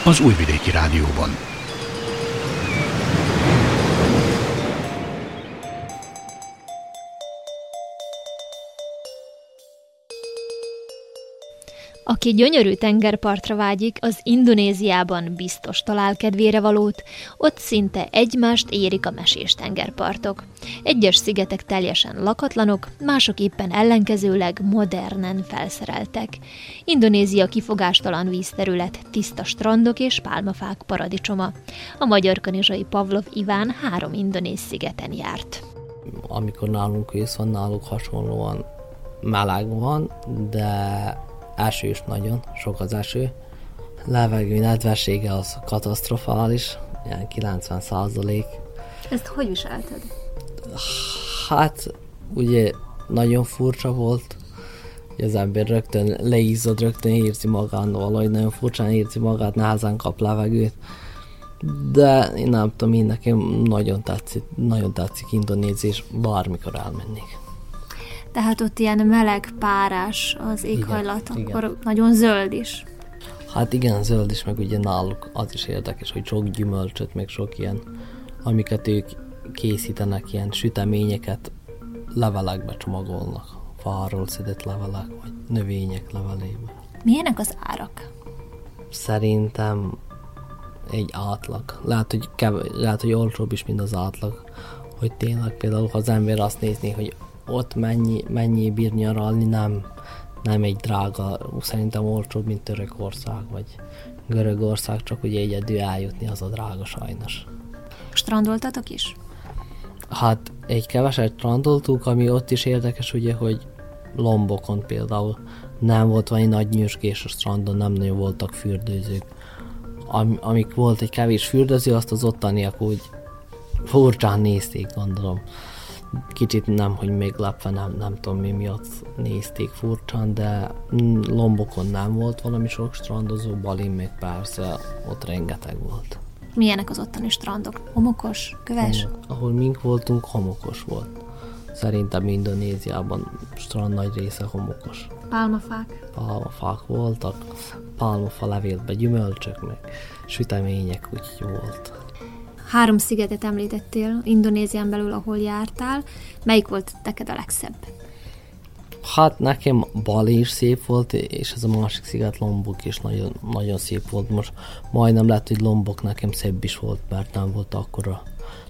Az 0.09 0.19
Újvidéki 0.19 0.71
Rádióban. 0.71 1.58
Aki 12.09 12.33
gyönyörű 12.33 12.73
tengerpartra 12.73 13.55
vágyik, 13.55 13.97
az 14.01 14.19
Indonéziában 14.23 15.33
biztos 15.35 15.83
talál 15.83 16.15
kedvére 16.15 16.59
valót, 16.59 17.03
ott 17.37 17.57
szinte 17.57 18.07
egymást 18.11 18.69
érik 18.69 19.05
a 19.05 19.11
mesés 19.11 19.53
tengerpartok. 19.53 20.43
Egyes 20.83 21.15
szigetek 21.15 21.65
teljesen 21.65 22.23
lakatlanok, 22.23 22.87
mások 23.05 23.39
éppen 23.39 23.71
ellenkezőleg 23.71 24.61
modernen 24.63 25.43
felszereltek. 25.43 26.29
Indonézia 26.85 27.47
kifogástalan 27.47 28.29
vízterület, 28.29 28.99
tiszta 29.11 29.43
strandok 29.43 29.99
és 29.99 30.19
pálmafák 30.19 30.81
paradicsoma. 30.85 31.51
A 31.99 32.05
magyar 32.05 32.39
kanizsai 32.39 32.85
Pavlov 32.89 33.25
Iván 33.33 33.75
három 33.81 34.13
indonéz 34.13 34.59
szigeten 34.59 35.13
járt. 35.13 35.63
Amikor 36.27 36.69
nálunk 36.69 37.13
ősz 37.13 37.35
van, 37.35 37.47
náluk 37.47 37.83
hasonlóan 37.83 38.65
meleg 39.21 39.79
van, 39.79 40.11
de 40.49 41.27
Eső 41.59 41.87
is 41.87 42.03
nagyon, 42.07 42.43
sok 42.55 42.79
az 42.79 42.93
eső. 42.93 43.31
Levegő 44.05 44.59
nedvessége 44.59 45.33
az 45.33 45.57
katasztrofális, 45.65 46.77
ilyen 47.05 47.27
90 47.27 47.81
százalék. 47.81 48.45
Ezt 49.09 49.27
hogy 49.27 49.47
viselted? 49.47 50.01
Hát, 51.49 51.93
ugye 52.33 52.71
nagyon 53.07 53.43
furcsa 53.43 53.93
volt, 53.93 54.35
az 55.17 55.35
ember 55.35 55.67
rögtön 55.67 56.17
leízod, 56.21 56.79
rögtön 56.79 57.11
érzi 57.11 57.47
magán, 57.47 57.91
valahogy 57.91 58.31
nagyon 58.31 58.49
furcsán 58.49 58.91
érzi 58.91 59.19
magát, 59.19 59.55
nehezen 59.55 59.97
kap 59.97 60.19
levegőt. 60.19 60.73
De 61.91 62.31
én 62.35 62.49
nem 62.49 62.73
tudom, 62.75 62.93
én 62.93 63.05
nekem 63.05 63.37
nagyon 63.63 64.03
tetszik, 64.03 64.43
nagyon 64.55 64.93
tetszik 64.93 65.31
Indonézia, 65.31 65.89
és 65.89 66.03
bármikor 66.11 66.75
elmennék 66.75 67.38
tehát 68.31 68.61
ott 68.61 68.79
ilyen 68.79 69.07
meleg, 69.07 69.47
párás 69.59 70.37
az 70.51 70.63
éghajlat, 70.63 71.29
igen, 71.29 71.45
akkor 71.45 71.63
igen. 71.63 71.77
nagyon 71.83 72.13
zöld 72.13 72.53
is. 72.53 72.83
Hát 73.53 73.73
igen, 73.73 74.03
zöld 74.03 74.31
is, 74.31 74.43
meg 74.43 74.57
ugye 74.59 74.77
náluk 74.77 75.29
az 75.33 75.53
is 75.53 75.65
érdekes, 75.65 76.11
hogy 76.11 76.25
sok 76.25 76.47
gyümölcsöt, 76.47 77.13
meg 77.13 77.27
sok 77.27 77.57
ilyen, 77.57 77.79
amiket 78.43 78.87
ők 78.87 79.07
készítenek, 79.53 80.33
ilyen 80.33 80.51
süteményeket 80.51 81.51
levelekbe 82.13 82.77
csomagolnak. 82.77 83.45
Fáról 83.77 84.27
szedett 84.27 84.63
levelek, 84.63 85.07
vagy 85.21 85.33
növények 85.47 86.11
levelébe. 86.11 86.73
Milyenek 87.03 87.39
az 87.39 87.57
árak? 87.59 88.11
Szerintem 88.89 89.97
egy 90.91 91.09
átlag. 91.11 91.79
Lehet, 91.83 92.11
hogy, 92.11 92.29
kev- 92.35 92.71
lehet, 92.73 93.01
hogy 93.01 93.13
olcsóbb 93.13 93.51
is, 93.51 93.65
mint 93.65 93.81
az 93.81 93.95
átlag. 93.95 94.43
Hogy 94.99 95.13
tényleg 95.13 95.57
például, 95.57 95.87
ha 95.87 95.97
az 95.97 96.09
ember 96.09 96.39
azt 96.39 96.61
nézni, 96.61 96.91
hogy 96.91 97.15
ott 97.51 97.75
mennyi, 97.75 98.23
mennyi 98.29 98.71
bír 98.71 98.93
nyaralni, 98.93 99.45
nem, 99.45 99.85
nem 100.43 100.63
egy 100.63 100.75
drága, 100.75 101.39
szerintem 101.61 102.05
olcsóbb, 102.05 102.45
mint 102.45 102.61
Törökország, 102.61 103.49
vagy 103.51 103.65
Görögország, 104.27 105.03
csak 105.03 105.23
ugye 105.23 105.39
egyedül 105.39 105.79
eljutni 105.79 106.27
az 106.27 106.41
a 106.41 106.47
drága 106.47 106.85
sajnos. 106.85 107.45
Strandoltatok 108.13 108.89
is? 108.89 109.15
Hát 110.09 110.51
egy 110.67 110.85
keveset 110.85 111.33
strandoltuk, 111.37 112.05
ami 112.05 112.29
ott 112.29 112.51
is 112.51 112.65
érdekes, 112.65 113.13
ugye, 113.13 113.33
hogy 113.33 113.67
Lombokon 114.15 114.83
például 114.87 115.37
nem 115.79 116.07
volt 116.07 116.27
valami 116.27 116.47
nagy 116.47 116.69
nyüskés 116.69 117.25
a 117.25 117.27
strandon, 117.27 117.75
nem 117.75 117.91
nagyon 117.91 118.17
voltak 118.17 118.53
fürdőzők. 118.53 119.25
Am, 120.07 120.37
amik 120.41 120.73
volt 120.73 121.01
egy 121.01 121.09
kevés 121.09 121.45
fürdőző, 121.45 121.93
azt 121.93 122.11
az 122.11 122.23
ottaniak 122.23 122.81
úgy 122.81 123.01
furcsán 123.85 124.39
nézték, 124.39 124.87
gondolom 124.95 125.41
kicsit 126.33 126.65
nem, 126.65 126.95
hogy 126.95 127.09
még 127.09 127.33
lepve, 127.37 127.69
nem, 127.69 127.95
nem 127.97 128.15
tudom 128.15 128.39
mi 128.39 128.51
miatt 128.51 128.87
nézték 129.17 129.69
furcsán, 129.69 130.33
de 130.33 130.71
Lombokon 131.27 131.85
nem 131.85 132.13
volt 132.13 132.41
valami 132.41 132.67
sok 132.67 132.93
strandozó, 132.93 133.53
Balin 133.55 133.91
még 133.91 134.09
persze, 134.19 134.79
ott 135.09 135.25
rengeteg 135.25 135.75
volt. 135.89 136.19
Milyenek 136.55 136.89
az 136.89 136.99
ottani 136.99 137.29
strandok? 137.29 137.81
Homokos? 137.93 138.57
Köves? 138.63 139.03
Homok. 139.03 139.19
Ahol 139.27 139.51
mink 139.51 139.81
voltunk, 139.81 140.25
homokos 140.25 140.83
volt. 140.83 141.23
Szerintem 141.73 142.27
Indonéziában 142.27 143.31
strand 143.55 143.93
nagy 143.93 144.13
része 144.15 144.45
homokos. 144.45 145.07
Pálmafák? 145.29 146.09
Pálmafák 146.15 146.79
voltak, 146.87 147.35
pálmafa 147.97 148.45
levélbe 148.45 148.93
gyümölcsök, 148.93 149.67
meg 149.67 149.77
sütemények, 150.25 151.09
úgy 151.13 151.27
volt. 151.39 151.98
Három 152.69 152.97
szigetet 152.97 153.43
említettél 153.43 154.21
Indonézián 154.23 154.89
belül, 154.89 155.11
ahol 155.11 155.37
jártál. 155.37 156.03
Melyik 156.45 156.67
volt 156.67 156.91
neked 157.03 157.29
a 157.29 157.33
legszebb? 157.33 157.75
Hát 159.15 159.39
nekem 159.39 159.85
Bali 160.03 160.39
is 160.39 160.49
szép 160.49 160.85
volt, 160.85 161.13
és 161.13 161.51
ez 161.51 161.63
a 161.63 161.67
másik 161.67 162.03
sziget 162.03 162.37
Lombok 162.37 162.85
is 162.85 162.97
nagyon, 162.97 163.35
nagyon 163.51 163.77
szép 163.77 164.09
volt. 164.09 164.29
Most 164.29 164.53
majdnem 164.91 165.27
lehet, 165.27 165.47
hogy 165.47 165.61
Lombok 165.61 166.01
nekem 166.01 166.31
szebb 166.31 166.63
is 166.63 166.77
volt, 166.77 166.99
mert 167.09 167.33
nem 167.33 167.51
volt 167.51 167.73
akkora. 167.73 168.23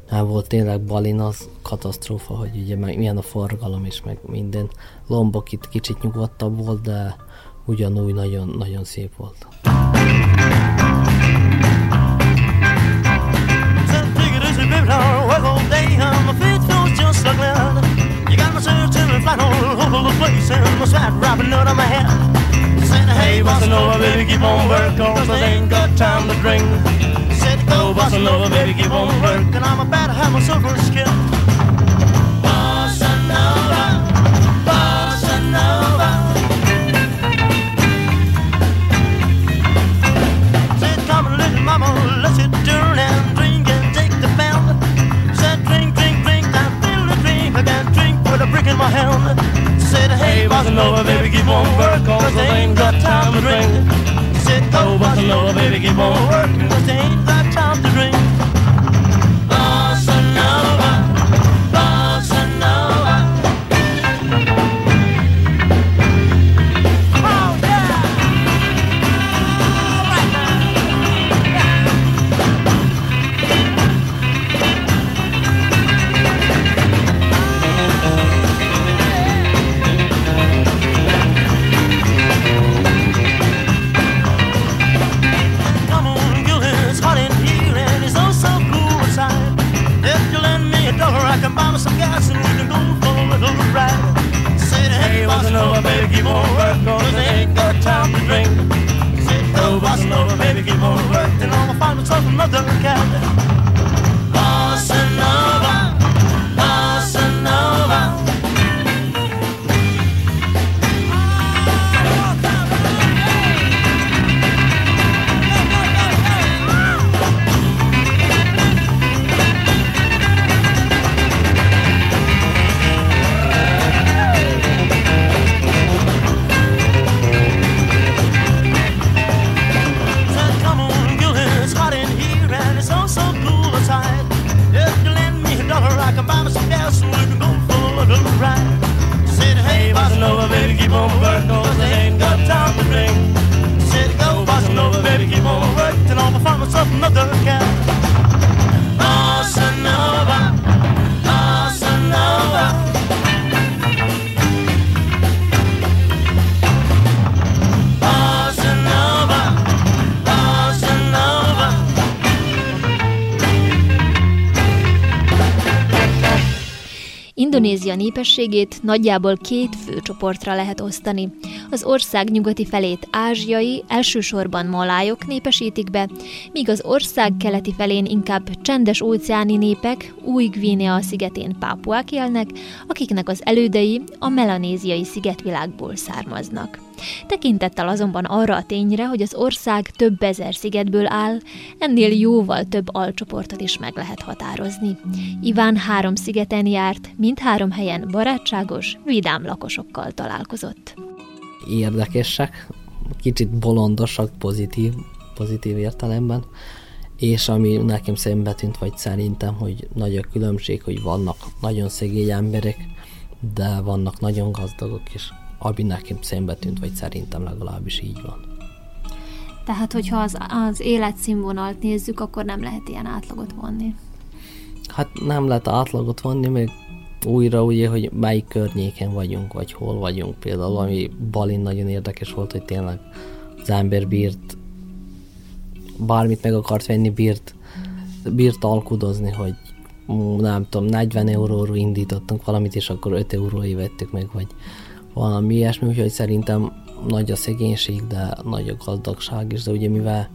Nem 0.09 0.27
volt 0.27 0.47
tényleg 0.47 0.81
Balin 0.81 1.19
az 1.19 1.49
katasztrófa, 1.61 2.33
hogy 2.33 2.57
ugye 2.63 2.75
meg 2.75 2.97
milyen 2.97 3.17
a 3.17 3.21
forgalom 3.21 3.85
és 3.85 4.01
meg 4.03 4.17
minden. 4.25 4.69
Lombok 5.07 5.51
itt 5.51 5.69
kicsit 5.69 6.01
nyugodtabb 6.01 6.65
volt, 6.65 6.81
de 6.81 7.15
ugyanúgy 7.65 8.13
nagyon, 8.13 8.55
nagyon 8.57 8.83
szép 8.83 9.15
volt. 9.15 9.47
Dollar 14.85 15.27
work 15.27 15.43
all 15.43 15.59
day 15.69 15.87
and 15.97 16.25
my 16.25 16.33
feet 16.39 16.61
feels 16.67 16.91
just 16.97 17.25
like 17.25 17.37
lead. 17.37 17.83
You 18.29 18.37
got 18.37 18.53
my 18.53 18.61
shirt 18.61 18.95
and 18.95 19.23
flannel 19.23 19.51
all 19.51 19.95
over 19.95 20.09
the 20.09 20.15
place 20.19 20.49
and 20.51 20.79
my 20.79 20.85
strap 20.85 21.13
wrapping 21.21 21.51
out 21.53 21.67
on 21.67 21.77
my 21.77 21.83
head. 21.83 22.07
Said, 22.85 23.09
hey, 23.09 23.41
bossa 23.41 23.67
nova, 23.67 23.97
baby, 23.99 24.29
keep 24.29 24.41
on 24.41 24.69
working, 24.69 24.97
cause 24.97 25.29
I 25.29 25.39
ain't 25.39 25.69
got 25.69 25.95
time 25.97 26.27
to 26.29 26.35
drink. 26.41 26.63
Said, 27.41 27.59
go, 27.67 27.93
bossa 27.93 28.23
nova, 28.23 28.49
baby, 28.49 28.73
keep 28.73 28.91
on 28.91 29.07
working, 29.21 29.63
I'm 29.63 29.79
about 29.79 30.07
to 30.07 30.13
have 30.13 30.31
my 30.31 30.39
silver 30.39 30.77
skin. 30.79 31.48
My 48.79 48.87
hand. 48.87 49.35
Said, 49.81 50.11
hey, 50.11 50.47
Bossa 50.47 51.03
baby, 51.03 51.29
keep 51.35 51.47
on 51.47 51.67
working, 51.77 52.05
cause 52.05 52.33
they 52.33 52.47
ain't 52.47 52.77
got 52.77 52.93
time 53.01 53.33
to 53.33 53.41
drink. 53.41 53.69
Said, 54.45 54.63
oh, 54.73 54.95
oh, 54.95 54.97
go, 54.97 55.03
Bossa 55.03 55.53
baby, 55.53 55.79
keep 55.83 55.97
on 55.97 56.15
working, 56.31 56.69
cause 56.69 56.85
they 56.87 56.93
ain't 56.93 57.08
Indonézia 167.89 168.13
népességét 168.13 168.83
nagyjából 168.83 169.37
két 169.37 169.75
fő 169.75 169.99
csoportra 170.01 170.55
lehet 170.55 170.81
osztani. 170.81 171.29
Az 171.71 171.83
ország 171.83 172.29
nyugati 172.29 172.65
felét 172.65 173.07
ázsiai, 173.11 173.83
elsősorban 173.87 174.65
malájok 174.65 175.27
népesítik 175.27 175.89
be, 175.89 176.09
míg 176.51 176.69
az 176.69 176.81
ország 176.85 177.33
keleti 177.39 177.73
felén 177.73 178.05
inkább 178.05 178.61
csendes 178.61 179.01
óceáni 179.01 179.55
népek, 179.55 180.13
új 180.23 180.45
Guinea 180.45 181.01
szigetén 181.01 181.55
pápuák 181.59 182.11
élnek, 182.11 182.47
akiknek 182.87 183.29
az 183.29 183.41
elődei 183.43 184.01
a 184.19 184.29
melanéziai 184.29 185.03
szigetvilágból 185.03 185.95
származnak. 185.95 186.88
Tekintettel 187.27 187.87
azonban 187.87 188.25
arra 188.25 188.55
a 188.55 188.63
tényre, 188.63 189.07
hogy 189.07 189.21
az 189.21 189.33
ország 189.35 189.89
több 189.89 190.21
ezer 190.23 190.55
szigetből 190.55 191.07
áll, 191.07 191.37
ennél 191.77 192.19
jóval 192.19 192.63
több 192.63 192.95
alcsoportot 192.95 193.61
is 193.61 193.77
meg 193.77 193.95
lehet 193.95 194.21
határozni. 194.21 194.97
Iván 195.41 195.77
három 195.77 196.15
szigeten 196.15 196.65
járt, 196.65 197.09
mindhárom 197.17 197.71
helyen 197.71 198.07
barátságos, 198.11 198.97
vidám 199.05 199.45
lakosokkal 199.45 200.11
találkozott. 200.11 200.93
Érdekesek, 201.69 202.67
kicsit 203.21 203.49
bolondosak, 203.49 204.31
pozitív, 204.37 204.93
pozitív 205.35 205.77
értelemben, 205.77 206.43
és 207.17 207.49
ami 207.49 207.77
nekem 207.77 208.15
szembe 208.15 208.53
tűnt, 208.53 208.77
vagy 208.77 208.97
szerintem, 208.97 209.53
hogy 209.53 209.87
nagy 209.93 210.17
a 210.17 210.21
különbség, 210.31 210.83
hogy 210.83 211.01
vannak 211.01 211.37
nagyon 211.61 211.89
szegény 211.89 212.29
emberek, 212.29 212.77
de 213.55 213.81
vannak 213.81 214.19
nagyon 214.19 214.51
gazdagok 214.51 215.13
is 215.13 215.29
ami 215.59 215.83
nekem 215.83 216.17
szembe 216.21 216.55
tűnt, 216.55 216.79
vagy 216.79 216.93
szerintem 216.93 217.43
legalábbis 217.43 218.01
így 218.01 218.21
van. 218.21 218.57
Tehát, 219.65 219.93
hogyha 219.93 220.19
az, 220.19 220.37
az 220.69 220.79
életszínvonalt 220.79 221.81
nézzük, 221.81 222.19
akkor 222.19 222.45
nem 222.45 222.61
lehet 222.61 222.89
ilyen 222.89 223.05
átlagot 223.05 223.53
vonni. 223.61 223.95
Hát 224.87 225.09
nem 225.25 225.47
lehet 225.47 225.67
átlagot 225.67 226.21
vonni, 226.21 226.47
meg 226.47 226.69
újra 227.25 227.63
ugye, 227.63 227.89
hogy 227.89 228.11
melyik 228.11 228.47
környéken 228.47 229.13
vagyunk, 229.13 229.53
vagy 229.53 229.73
hol 229.73 229.95
vagyunk. 229.95 230.39
Például, 230.39 230.77
ami 230.77 231.09
Balin 231.31 231.59
nagyon 231.59 231.87
érdekes 231.87 232.33
volt, 232.33 232.51
hogy 232.51 232.63
tényleg 232.63 232.99
az 233.61 233.69
ember 233.69 234.07
bírt 234.07 234.57
bármit 235.97 236.43
meg 236.43 236.53
akart 236.53 236.85
venni, 236.85 237.09
bírt, 237.09 237.55
bírt 238.31 238.63
alkudozni, 238.63 239.31
hogy 239.31 239.53
nem 240.37 240.65
tudom, 240.69 240.87
40 240.87 241.27
euróról 241.27 241.75
indítottunk 241.77 242.45
valamit, 242.45 242.75
és 242.75 242.89
akkor 242.89 243.11
5 243.11 243.33
eurói 243.33 243.73
vettük 243.73 244.11
meg, 244.11 244.29
vagy 244.33 244.47
valami 245.13 245.55
ilyesmi, 245.55 245.87
úgyhogy 245.87 246.09
szerintem 246.09 246.71
nagy 247.07 247.31
a 247.31 247.35
szegénység, 247.35 248.07
de 248.07 248.37
nagy 248.43 248.69
a 248.69 248.75
gazdagság 248.85 249.51
is, 249.51 249.63
de 249.63 249.71
ugye 249.71 249.89
mivel 249.89 250.29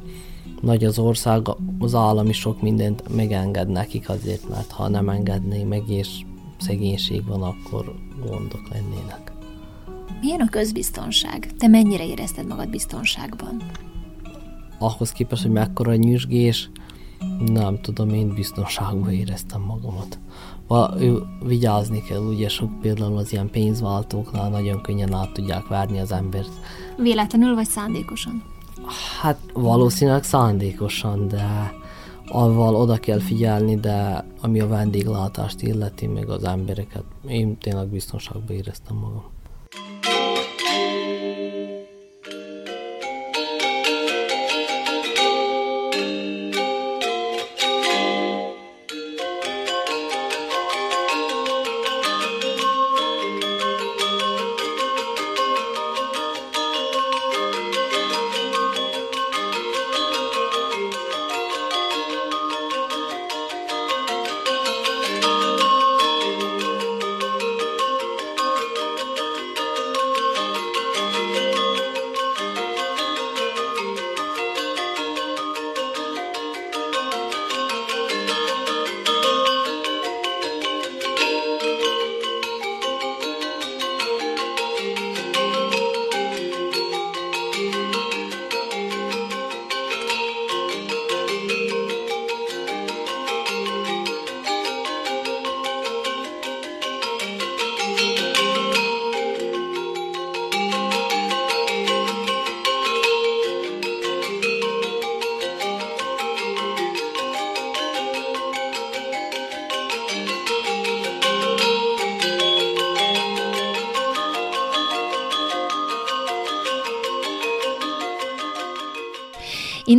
nagy 0.61 0.85
az 0.85 0.99
ország, 0.99 1.47
az 1.79 1.95
állam 1.95 2.29
is 2.29 2.39
sok 2.39 2.63
mindent 2.63 3.15
megenged 3.15 3.69
nekik 3.69 4.09
azért, 4.09 4.49
mert 4.49 4.71
ha 4.71 4.89
nem 4.89 5.09
engedné 5.09 5.63
meg, 5.63 5.89
és 5.89 6.09
szegénység 6.59 7.27
van, 7.27 7.43
akkor 7.43 7.95
gondok 8.27 8.69
lennének. 8.73 9.33
Milyen 10.21 10.41
a 10.41 10.49
közbiztonság? 10.49 11.53
Te 11.59 11.67
mennyire 11.67 12.07
érezted 12.07 12.47
magad 12.47 12.71
biztonságban? 12.71 13.63
Ahhoz 14.79 15.13
képest, 15.13 15.43
hogy 15.43 15.51
mekkora 15.51 15.95
nyüzsgés, 15.95 16.71
nem 17.47 17.81
tudom, 17.81 18.09
én 18.09 18.35
biztonságban 18.35 19.13
éreztem 19.13 19.61
magamat 19.61 20.19
va, 20.67 20.95
ő, 20.99 21.23
vigyázni 21.43 22.03
kell, 22.03 22.21
ugye 22.21 22.49
sok 22.49 22.81
például 22.81 23.17
az 23.17 23.33
ilyen 23.33 23.51
pénzváltóknál 23.51 24.51
nagyon 24.51 24.81
könnyen 24.81 25.13
át 25.13 25.33
tudják 25.33 25.67
várni 25.67 25.99
az 25.99 26.13
embert. 26.13 26.51
Véletlenül 26.97 27.55
vagy 27.55 27.69
szándékosan? 27.69 28.43
Hát 29.21 29.39
valószínűleg 29.53 30.25
szándékosan, 30.25 31.29
de 31.29 31.73
avval 32.29 32.75
oda 32.75 32.97
kell 32.97 33.19
figyelni, 33.19 33.77
de 33.77 34.25
ami 34.41 34.61
a 34.61 34.69
vendéglátást 34.69 35.63
illeti, 35.63 36.07
meg 36.07 36.29
az 36.29 36.45
embereket, 36.45 37.05
én 37.29 37.59
tényleg 37.59 37.87
biztonságban 37.87 38.57
éreztem 38.57 38.97
magam. 38.97 39.25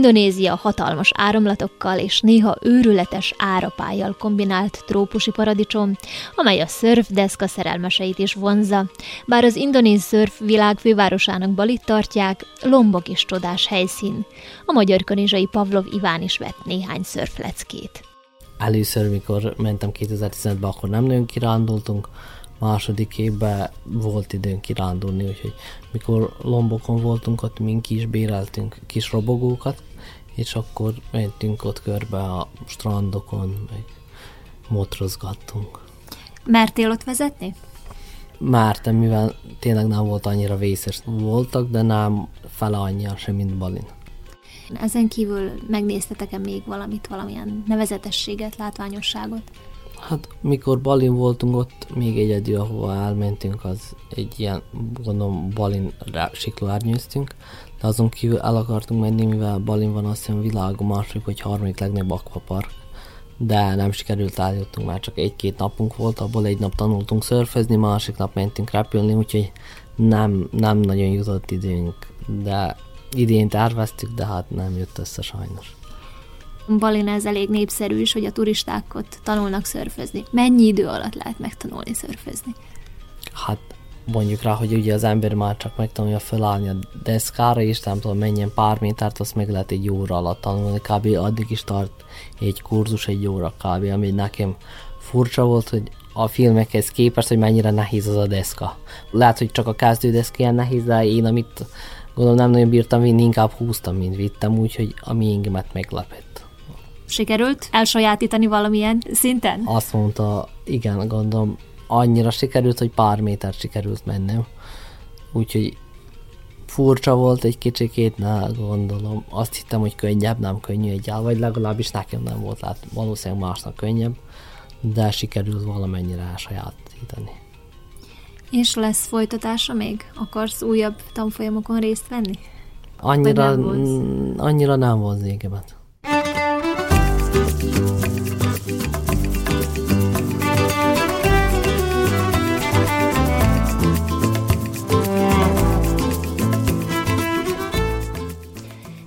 Indonézia 0.05 0.55
hatalmas 0.55 1.11
áramlatokkal 1.15 1.99
és 1.99 2.21
néha 2.21 2.55
őrületes 2.61 3.33
árapályjal 3.37 4.15
kombinált 4.19 4.83
trópusi 4.85 5.31
paradicsom, 5.31 5.97
amely 6.35 6.59
a 6.59 6.67
szörfdeszka 6.67 7.47
szerelmeseit 7.47 8.19
is 8.19 8.33
vonzza. 8.33 8.85
Bár 9.25 9.43
az 9.43 9.55
indonéz 9.55 10.01
szörf 10.01 10.39
világ 10.39 10.77
fővárosának 10.77 11.49
Balit 11.49 11.85
tartják, 11.85 12.45
Lombok 12.61 13.07
is 13.07 13.25
csodás 13.25 13.67
helyszín. 13.67 14.25
A 14.65 14.71
magyar 14.71 15.03
kanizsai 15.03 15.45
Pavlov 15.51 15.85
Iván 15.91 16.21
is 16.21 16.37
vett 16.37 16.65
néhány 16.65 17.03
szörfleckét. 17.03 18.03
Először, 18.57 19.09
mikor 19.09 19.53
mentem 19.57 19.89
2015-ben, 19.99 20.69
akkor 20.69 20.89
nem 20.89 21.03
nagyon 21.03 21.25
kirándultunk, 21.25 22.07
második 22.65 23.17
évben 23.17 23.69
volt 23.83 24.33
időnk 24.33 24.61
kirándulni, 24.61 25.23
úgyhogy 25.23 25.53
mikor 25.91 26.35
Lombokon 26.41 27.01
voltunk, 27.01 27.43
ott 27.43 27.59
mink 27.59 27.89
is 27.89 28.05
béreltünk 28.05 28.77
kis 28.85 29.11
robogókat, 29.11 29.83
és 30.35 30.55
akkor 30.55 30.93
mentünk 31.11 31.63
ott 31.63 31.81
körbe 31.81 32.17
a 32.17 32.47
strandokon, 32.65 33.67
meg 33.69 33.83
motrozgattunk. 34.67 35.83
Mertél 36.45 36.89
ott 36.89 37.03
vezetni? 37.03 37.55
Mártem, 38.37 38.95
mivel 38.95 39.35
tényleg 39.59 39.87
nem 39.87 40.05
volt 40.05 40.25
annyira 40.25 40.57
vészes. 40.57 41.01
Voltak, 41.05 41.69
de 41.69 41.81
nem 41.81 42.27
fele 42.49 42.77
annyian 42.77 43.15
sem, 43.15 43.35
mint 43.35 43.57
Balin. 43.57 43.85
Ezen 44.73 45.07
kívül 45.07 45.51
megnéztetek-e 45.67 46.37
még 46.37 46.63
valamit, 46.65 47.07
valamilyen 47.07 47.63
nevezetességet, 47.67 48.57
látványosságot? 48.57 49.51
Hát 49.99 50.27
mikor 50.41 50.81
Balin 50.81 51.13
voltunk 51.13 51.55
ott, 51.55 51.95
még 51.95 52.19
egyedül, 52.19 52.59
ahova 52.59 52.93
elmentünk, 52.93 53.63
az 53.63 53.95
egy 54.09 54.39
ilyen, 54.39 54.61
gondolom, 55.03 55.49
Balin 55.53 55.93
siklóárnyőztünk, 56.31 57.35
de 57.81 57.87
azon 57.87 58.09
kívül 58.09 58.39
el 58.39 58.55
akartunk 58.55 59.01
menni, 59.01 59.25
mivel 59.25 59.57
Balin 59.57 59.93
van 59.93 60.05
azt 60.05 60.25
hiszem 60.25 60.41
világ 60.41 60.75
a 60.77 60.83
második 60.83 61.25
vagy 61.25 61.39
harmadik 61.39 61.79
legnagyobb 61.79 62.11
akvapark, 62.11 62.69
de 63.37 63.75
nem 63.75 63.91
sikerült 63.91 64.39
eljutnunk, 64.39 64.89
már 64.89 64.99
csak 64.99 65.17
egy-két 65.17 65.57
napunk 65.57 65.95
volt, 65.95 66.19
abból 66.19 66.45
egy 66.45 66.59
nap 66.59 66.75
tanultunk 66.75 67.23
szörfezni, 67.23 67.75
másik 67.75 68.17
nap 68.17 68.35
mentünk 68.35 68.71
repülni, 68.71 69.13
úgyhogy 69.13 69.51
nem, 69.95 70.49
nem 70.51 70.77
nagyon 70.77 71.07
jutott 71.07 71.51
időnk, 71.51 71.95
de 72.43 72.75
idén 73.11 73.49
terveztük, 73.49 74.13
de 74.13 74.25
hát 74.25 74.49
nem 74.49 74.77
jött 74.77 74.97
össze 74.97 75.21
sajnos. 75.21 75.75
Balin 76.67 77.07
ez 77.07 77.25
elég 77.25 77.49
népszerű 77.49 77.99
is, 77.99 78.13
hogy 78.13 78.25
a 78.25 78.31
turisták 78.31 78.95
ott 78.95 79.19
tanulnak 79.23 79.65
szörfözni. 79.65 80.23
Mennyi 80.31 80.63
idő 80.63 80.87
alatt 80.87 81.15
lehet 81.15 81.39
megtanulni 81.39 81.93
szörfözni? 81.93 82.55
Hát 83.33 83.57
mondjuk 84.05 84.41
rá, 84.41 84.53
hogy 84.53 84.73
ugye 84.73 84.93
az 84.93 85.03
ember 85.03 85.33
már 85.33 85.57
csak 85.57 85.77
megtanulja 85.77 86.19
felállni 86.19 86.69
a 86.69 86.75
deszkára, 87.03 87.61
és 87.61 87.81
nem 87.81 87.99
tudom 87.99 88.17
menjen 88.17 88.51
pár 88.55 88.79
métert, 88.79 89.19
azt 89.19 89.35
meg 89.35 89.49
lehet 89.49 89.71
egy 89.71 89.89
óra 89.89 90.15
alatt 90.17 90.41
tanulni, 90.41 90.79
kb. 90.79 91.05
addig 91.17 91.51
is 91.51 91.63
tart 91.63 92.05
egy 92.39 92.61
kurzus 92.61 93.07
egy 93.07 93.27
óra 93.27 93.53
kb. 93.57 93.83
Ami 93.91 94.11
nekem 94.11 94.55
furcsa 94.99 95.43
volt, 95.43 95.69
hogy 95.69 95.91
a 96.13 96.27
filmekhez 96.27 96.89
képest, 96.89 97.27
hogy 97.27 97.37
mennyire 97.37 97.71
nehéz 97.71 98.07
az 98.07 98.15
a 98.15 98.27
deszka. 98.27 98.77
Lehet, 99.11 99.37
hogy 99.37 99.51
csak 99.51 99.67
a 99.67 99.75
kezdődeszka 99.75 100.35
ilyen 100.37 100.55
nehéz, 100.55 100.83
de 100.83 101.05
én 101.05 101.25
amit 101.25 101.65
gondolom 102.15 102.39
nem 102.39 102.49
nagyon 102.49 102.69
bírtam 102.69 103.01
vinni, 103.01 103.23
inkább 103.23 103.51
húztam, 103.51 103.95
mint 103.95 104.15
vittem, 104.15 104.57
úgyhogy 104.57 104.93
a 104.99 105.13
miéngemet 105.13 105.73
meglepett. 105.73 106.24
Sikerült 107.07 107.67
elsajátítani 107.71 108.45
valamilyen 108.47 109.01
szinten? 109.11 109.61
Azt 109.65 109.93
mondta, 109.93 110.47
igen, 110.63 111.07
gondolom, 111.07 111.57
annyira 111.87 112.29
sikerült, 112.29 112.79
hogy 112.79 112.89
pár 112.89 113.21
méter 113.21 113.53
sikerült 113.53 114.05
mennem. 114.05 114.45
Úgyhogy 115.33 115.77
furcsa 116.65 117.15
volt 117.15 117.43
egy 117.43 117.57
kicsikét, 117.57 118.17
ne 118.17 118.39
gondolom. 118.57 119.25
Azt 119.29 119.55
hittem, 119.55 119.79
hogy 119.79 119.95
könnyebb, 119.95 120.39
nem 120.39 120.59
könnyű 120.59 120.89
egyáltalán, 120.89 121.23
vagy 121.23 121.39
legalábbis 121.39 121.91
nekem 121.91 122.21
nem 122.21 122.39
volt, 122.41 122.59
hát 122.59 122.77
valószínűleg 122.93 123.43
másnak 123.43 123.75
könnyebb, 123.75 124.15
de 124.81 125.11
sikerült 125.11 125.63
valamennyire 125.63 126.21
elsajátítani. 126.21 127.31
És 128.51 128.75
lesz 128.75 129.07
folytatása 129.07 129.73
még? 129.73 130.11
Akarsz 130.15 130.61
újabb 130.61 130.95
tanfolyamokon 131.13 131.79
részt 131.79 132.07
venni? 132.07 132.33
Annyira 132.99 133.55
nem, 133.55 134.33
annyira 134.37 134.75
nem 134.75 134.99
volt 134.99 135.21
végemet. 135.21 135.75